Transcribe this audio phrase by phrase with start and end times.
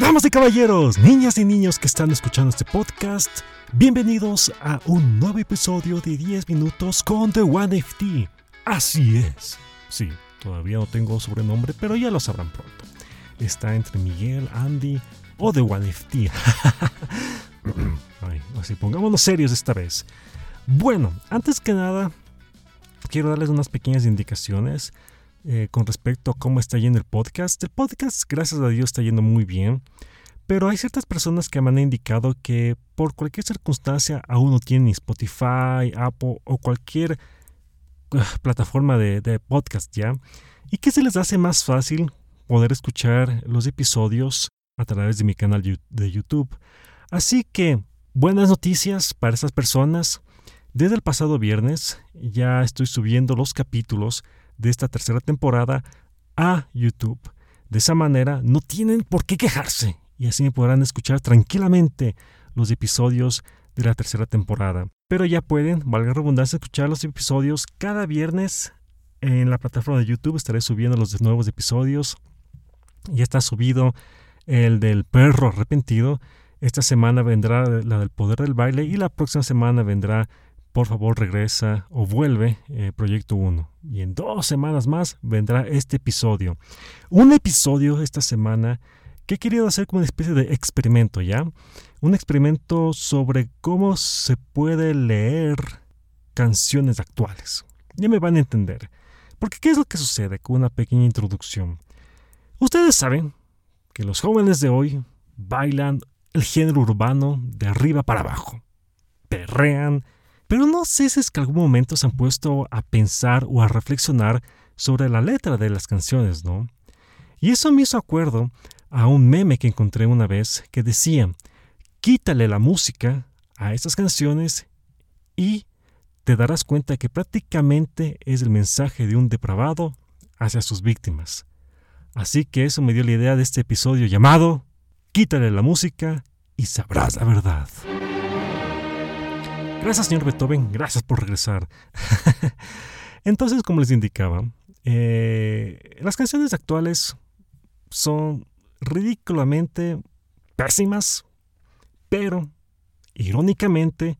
[0.00, 3.30] Damas y caballeros, niñas y niños que están escuchando este podcast,
[3.70, 8.26] bienvenidos a un nuevo episodio de 10 minutos con The One FT.
[8.64, 9.58] Así es.
[9.90, 10.08] Sí,
[10.42, 12.86] todavía no tengo sobrenombre, pero ya lo sabrán pronto.
[13.38, 14.98] Está entre Miguel, Andy
[15.36, 16.30] o The One FT.
[18.22, 20.06] Ay, así pongámonos serios esta vez.
[20.66, 22.10] Bueno, antes que nada,
[23.10, 24.94] quiero darles unas pequeñas indicaciones
[25.44, 27.62] eh, con respecto a cómo está yendo el podcast.
[27.62, 29.82] El podcast, gracias a Dios, está yendo muy bien.
[30.46, 34.88] Pero hay ciertas personas que me han indicado que por cualquier circunstancia aún no tienen
[34.88, 37.18] Spotify, Apple o cualquier
[38.12, 40.14] uh, plataforma de, de, podcast ya.
[40.70, 42.10] Y que se les hace más fácil
[42.46, 46.54] poder escuchar los episodios a través de mi canal de YouTube.
[47.10, 50.20] Así que, buenas noticias para esas personas.
[50.72, 54.22] Desde el pasado viernes ya estoy subiendo los capítulos
[54.60, 55.82] de esta tercera temporada
[56.36, 57.20] a YouTube.
[57.68, 62.14] De esa manera no tienen por qué quejarse y así me podrán escuchar tranquilamente
[62.54, 63.42] los episodios
[63.74, 64.88] de la tercera temporada.
[65.08, 68.72] Pero ya pueden, valga redundancia, escuchar los episodios cada viernes
[69.20, 70.36] en la plataforma de YouTube.
[70.36, 72.16] Estaré subiendo los nuevos episodios.
[73.10, 73.94] Ya está subido
[74.46, 76.20] el del perro arrepentido.
[76.60, 80.28] Esta semana vendrá la del poder del baile y la próxima semana vendrá
[80.72, 83.68] por favor regresa o vuelve eh, Proyecto 1.
[83.90, 86.58] Y en dos semanas más vendrá este episodio.
[87.08, 88.80] Un episodio esta semana
[89.26, 91.44] que he querido hacer como una especie de experimento, ¿ya?
[92.00, 95.56] Un experimento sobre cómo se puede leer
[96.34, 97.64] canciones actuales.
[97.96, 98.90] Ya me van a entender.
[99.38, 101.78] Porque ¿qué es lo que sucede con una pequeña introducción?
[102.58, 103.34] Ustedes saben
[103.92, 105.02] que los jóvenes de hoy
[105.36, 106.00] bailan
[106.32, 108.62] el género urbano de arriba para abajo.
[109.28, 110.04] Perrean,
[110.50, 113.68] pero no sé si es que algún momento se han puesto a pensar o a
[113.68, 114.42] reflexionar
[114.74, 116.66] sobre la letra de las canciones, ¿no?
[117.38, 118.50] Y eso me hizo acuerdo
[118.90, 121.30] a un meme que encontré una vez que decía,
[122.00, 123.28] quítale la música
[123.58, 124.66] a estas canciones
[125.36, 125.66] y
[126.24, 129.94] te darás cuenta que prácticamente es el mensaje de un depravado
[130.36, 131.46] hacia sus víctimas.
[132.12, 134.64] Así que eso me dio la idea de este episodio llamado
[135.12, 136.24] Quítale la música
[136.56, 137.68] y sabrás la verdad.
[139.82, 141.68] Gracias, señor Beethoven, gracias por regresar.
[143.24, 144.44] Entonces, como les indicaba,
[144.84, 147.16] eh, las canciones actuales
[147.90, 148.46] son
[148.80, 149.98] ridículamente
[150.54, 151.24] pésimas,
[152.08, 152.50] pero
[153.14, 154.18] irónicamente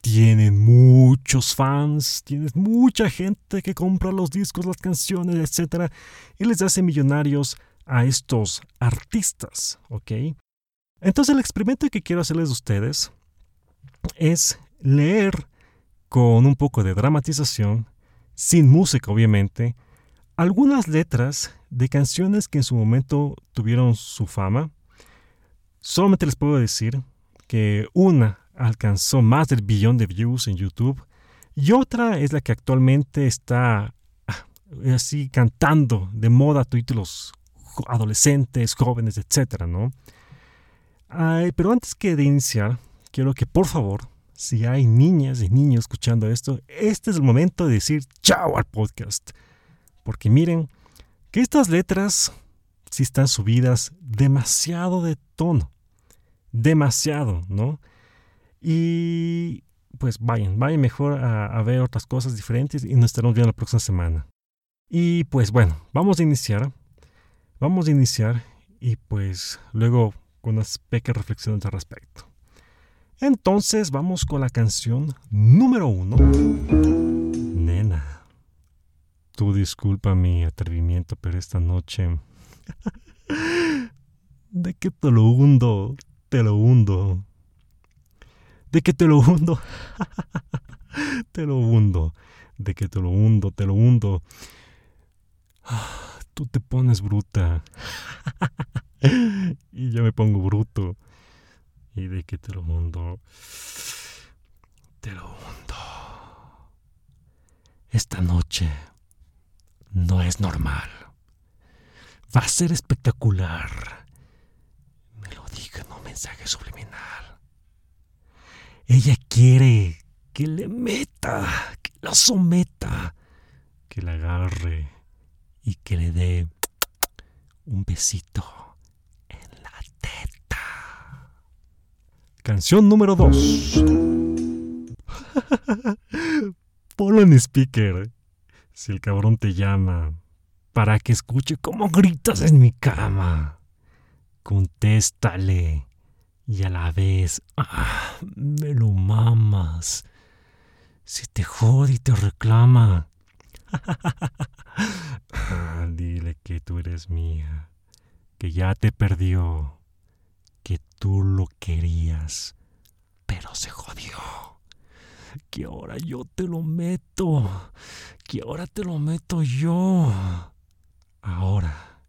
[0.00, 5.90] tienen muchos fans, tienes mucha gente que compra los discos, las canciones, etc.
[6.38, 7.56] Y les hace millonarios
[7.86, 10.12] a estos artistas, ¿ok?
[11.00, 13.12] Entonces el experimento que quiero hacerles a ustedes
[14.16, 15.46] es leer
[16.08, 17.86] con un poco de dramatización,
[18.34, 19.74] sin música obviamente,
[20.36, 24.70] algunas letras de canciones que en su momento tuvieron su fama.
[25.80, 27.02] Solamente les puedo decir
[27.46, 31.02] que una alcanzó más del billón de views en YouTube
[31.54, 33.94] y otra es la que actualmente está
[34.26, 34.46] ah,
[34.92, 37.32] así cantando de moda títulos
[37.88, 39.64] adolescentes, jóvenes, etc.
[39.66, 39.92] ¿no?
[41.54, 42.78] pero antes que de iniciar,
[43.10, 47.66] quiero que por favor si hay niñas y niños escuchando esto, este es el momento
[47.66, 49.30] de decir chao al podcast.
[50.02, 50.68] Porque miren
[51.30, 52.32] que estas letras
[52.90, 55.72] sí están subidas demasiado de tono.
[56.52, 57.80] Demasiado, ¿no?
[58.60, 59.64] Y
[59.98, 63.56] pues vayan, vayan mejor a, a ver otras cosas diferentes y nos estaremos viendo la
[63.56, 64.26] próxima semana.
[64.88, 66.72] Y pues bueno, vamos a iniciar.
[67.58, 68.44] Vamos a iniciar
[68.80, 72.35] y pues luego con unas pequeñas reflexiones al respecto.
[73.20, 76.16] Entonces vamos con la canción número uno.
[76.16, 78.24] Nena,
[79.32, 82.20] tú disculpa mi atrevimiento, pero esta noche...
[84.50, 85.96] de que te lo hundo,
[86.28, 87.24] te lo hundo.
[88.70, 89.58] De que te lo hundo.
[91.32, 92.12] te lo hundo.
[92.58, 94.22] De que te lo hundo, te lo hundo.
[96.34, 97.64] Tú te pones bruta.
[99.72, 100.98] y yo me pongo bruto
[101.96, 103.20] y de que te lo hundo.
[105.00, 106.70] Te lo hundo.
[107.90, 108.70] Esta noche
[109.92, 110.90] no es normal.
[112.36, 114.06] Va a ser espectacular.
[115.20, 117.38] Me lo dijo en un mensaje subliminal.
[118.86, 119.98] Ella quiere
[120.32, 123.14] que le meta, que la someta,
[123.88, 124.90] que la agarre
[125.62, 126.46] y que le dé
[127.64, 128.66] un besito.
[132.46, 133.34] Canción número 2.
[136.94, 138.12] Ponlo en speaker.
[138.72, 140.12] Si el cabrón te llama,
[140.72, 143.58] para que escuche cómo gritas en mi cama.
[144.44, 145.88] contéstale.
[146.46, 150.04] Y a la vez, ah, me lo mamas.
[151.02, 153.08] Si te jode y te reclama.
[155.32, 157.70] Ah, dile que tú eres mía,
[158.36, 159.75] que ya te perdió,
[160.98, 162.56] tú lo querías,
[163.26, 164.16] pero se jodió.
[165.50, 167.70] Que ahora yo te lo meto,
[168.24, 170.12] que ahora te lo meto yo.
[171.22, 172.00] Ahora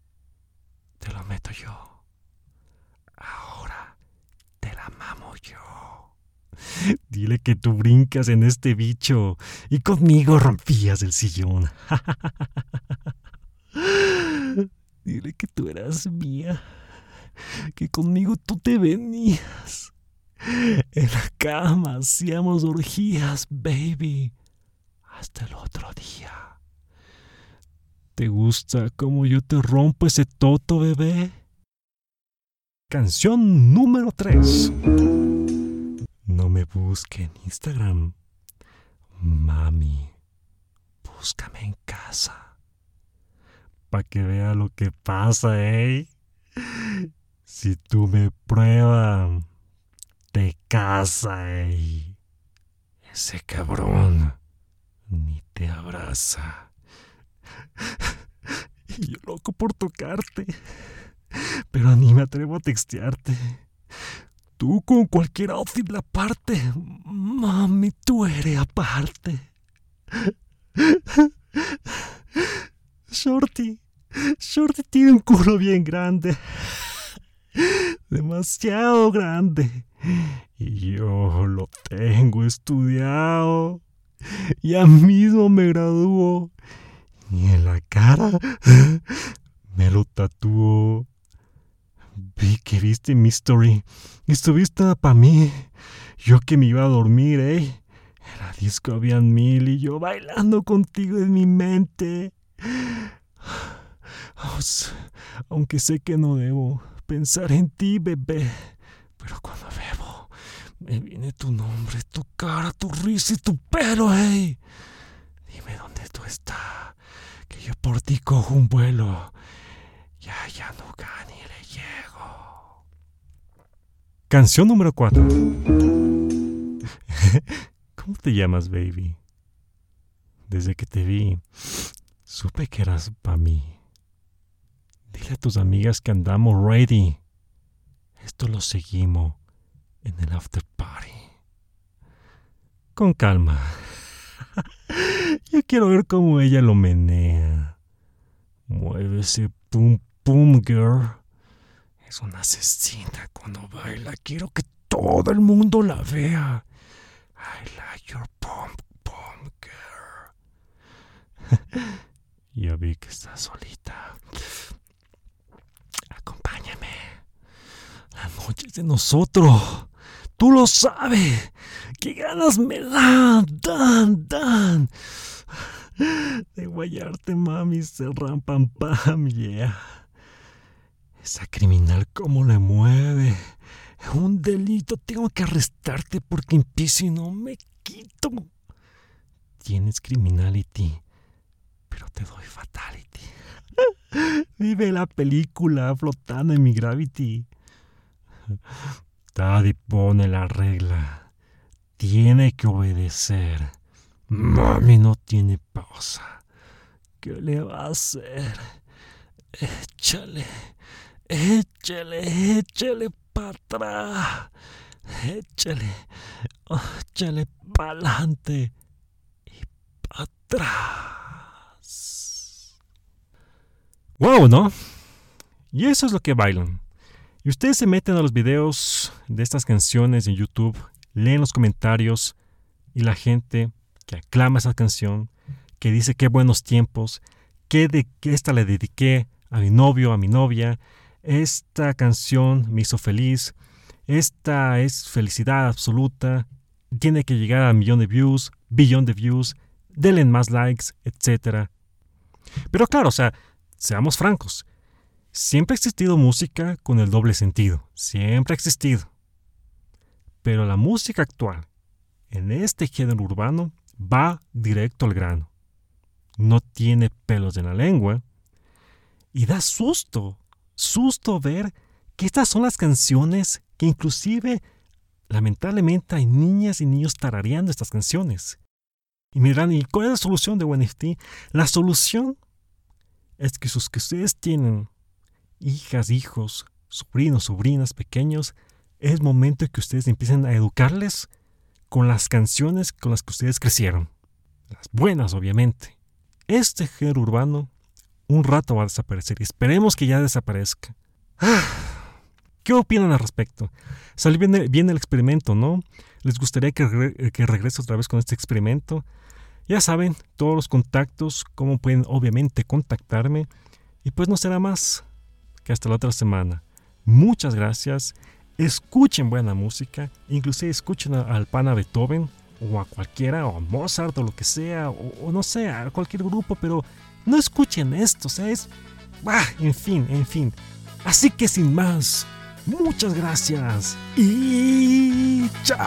[0.98, 2.02] te lo meto yo.
[3.16, 3.96] Ahora
[4.60, 5.58] te la mamo yo.
[7.08, 9.36] Dile que tú brincas en este bicho
[9.68, 11.70] y conmigo rompías el sillón.
[15.04, 16.62] Dile que tú eras mía,
[17.74, 19.92] que conmigo tú te venías.
[20.92, 24.32] En la cama hacíamos orgías, baby,
[25.04, 26.60] hasta el otro día.
[28.14, 31.32] ¿Te gusta cómo yo te rompo ese toto, bebé?
[32.90, 34.72] Canción número 3.
[36.26, 38.14] No me busque en Instagram.
[39.20, 40.10] Mami,
[41.04, 42.56] búscame en casa.
[43.90, 46.08] Pa' que vea lo que pasa, ¿eh?
[47.60, 49.42] Si tú me pruebas,
[50.30, 52.14] te casa, ¿eh?
[53.12, 54.32] Ese cabrón
[55.08, 56.70] ni te abraza.
[58.96, 60.46] Y yo loco por tocarte.
[61.72, 63.36] Pero ni me atrevo a textearte.
[64.56, 66.62] Tú con cualquier outfit la parte.
[67.06, 69.50] Mami, tú eres aparte.
[73.10, 73.80] Shorty.
[74.38, 76.36] Shorty tiene un culo bien grande.
[78.10, 79.84] Demasiado grande.
[80.58, 83.80] Y yo lo tengo estudiado.
[84.62, 86.50] Ya mismo me graduó.
[87.30, 88.30] Y en la cara
[89.76, 91.06] me lo tatuó.
[92.36, 93.84] Vi que viste mi story.
[94.26, 95.52] Estuviste para mí.
[96.18, 97.58] Yo que me iba a dormir, ¿eh?
[97.58, 102.32] En la disco habían mil y yo bailando contigo en mi mente.
[105.48, 108.50] Aunque sé que no debo pensar en ti, bebé.
[109.16, 110.28] Pero cuando bebo,
[110.80, 114.58] me viene tu nombre, tu cara, tu risa y tu pelo, ¿eh?
[115.52, 116.94] Dime dónde tú estás,
[117.48, 119.32] que yo por ti cojo un vuelo.
[120.20, 121.38] Ya, ya no gane.
[124.28, 125.26] Canción número 4.
[127.94, 129.16] ¿Cómo te llamas, baby?
[130.48, 131.38] Desde que te vi,
[132.24, 133.77] supe que eras para mí.
[135.12, 137.18] Dile a tus amigas que andamos ready.
[138.24, 139.34] Esto lo seguimos
[140.02, 141.12] en el after party.
[142.94, 143.58] Con calma.
[145.52, 147.78] Yo quiero ver cómo ella lo menea.
[148.66, 151.08] Mueve ese pum pum girl.
[152.06, 154.12] Es una asesina cuando baila.
[154.22, 156.64] Quiero que todo el mundo la vea.
[157.36, 160.32] I like your pump, pump girl.
[162.54, 164.16] ya vi que está solita.
[168.38, 169.86] La noche es de nosotros.
[170.36, 171.52] Tú lo sabes.
[171.98, 173.44] ¿Qué ganas me dan?
[173.60, 174.90] Dan, dan.
[176.54, 179.76] De guayarte, mami, se rampan pam, yeah.
[181.22, 183.36] Esa criminal, ¿cómo le mueve?
[184.00, 184.96] Es un delito.
[184.96, 188.30] Tengo que arrestarte porque empiezo y no me quito.
[189.58, 190.96] Tienes criminality,
[191.88, 193.20] pero te doy fatality.
[194.58, 197.44] Vive la película flotando en mi gravity.
[199.34, 201.32] Daddy pone la regla.
[201.96, 203.70] Tiene que obedecer.
[204.28, 206.42] Mami no tiene pausa.
[207.20, 208.58] ¿Qué le va a hacer?
[209.52, 210.44] Échale
[211.28, 214.50] échale, échale para atrás,
[215.24, 215.88] échale,
[217.10, 218.72] échale para adelante
[219.46, 219.60] y
[220.08, 221.88] para atrás.
[224.18, 224.72] Wow, ¿no?
[225.70, 226.80] Y eso es lo que bailan.
[227.48, 230.76] Y ustedes se meten a los videos de estas canciones en YouTube,
[231.14, 232.36] leen los comentarios
[232.92, 233.70] y la gente
[234.04, 235.30] que aclama esa canción,
[235.78, 237.22] que dice qué buenos tiempos,
[237.68, 240.78] que de que esta le dediqué a mi novio, a mi novia,
[241.22, 243.54] esta canción me hizo feliz,
[244.06, 246.46] esta es felicidad absoluta,
[246.98, 249.56] tiene que llegar a millón de views, billón de views,
[249.88, 251.70] denle más likes, etc.
[252.70, 253.32] Pero claro, o sea,
[253.78, 254.66] seamos francos,
[255.38, 259.12] siempre ha existido música con el doble sentido, siempre ha existido.
[260.42, 261.64] Pero la música actual,
[262.30, 265.50] en este género urbano, va directo al grano.
[266.38, 268.20] No tiene pelos en la lengua
[269.32, 270.38] y da susto
[270.74, 271.72] susto ver
[272.16, 274.60] que estas son las canciones que inclusive,
[275.28, 278.58] lamentablemente, hay niñas y niños tarareando estas canciones.
[279.32, 281.04] Y miran, ¿y cuál es la solución de OneFT?
[281.52, 282.36] La solución
[283.36, 284.88] es que sus que ustedes tienen
[285.60, 288.54] hijas, hijos, sobrinos, sobrinas pequeños,
[288.98, 291.28] es momento que ustedes empiecen a educarles
[291.88, 294.08] con las canciones con las que ustedes crecieron.
[294.68, 295.96] Las buenas, obviamente.
[296.46, 297.70] Este género urbano
[298.28, 300.94] un rato va a desaparecer y esperemos que ya desaparezca.
[302.62, 303.72] ¿Qué opinan al respecto?
[304.14, 305.80] Salió bien, el experimento, ¿no?
[306.22, 309.04] ¿Les gustaría que, que regrese otra vez con este experimento?
[309.66, 313.46] Ya saben, todos los contactos, cómo pueden obviamente contactarme.
[314.04, 315.04] Y pues no será más
[315.72, 316.62] hasta la otra semana.
[317.04, 318.14] Muchas gracias.
[318.56, 322.28] Escuchen buena música, inclusive escuchen al pana Beethoven
[322.60, 326.24] o a cualquiera, o a Mozart o lo que sea, o, no sé, a cualquier
[326.24, 326.84] grupo, pero
[327.24, 328.68] no escuchen esto, o sea, es...
[329.60, 330.52] en fin, en fin.
[331.04, 332.26] Así que sin más,
[332.66, 335.78] muchas gracias y chao.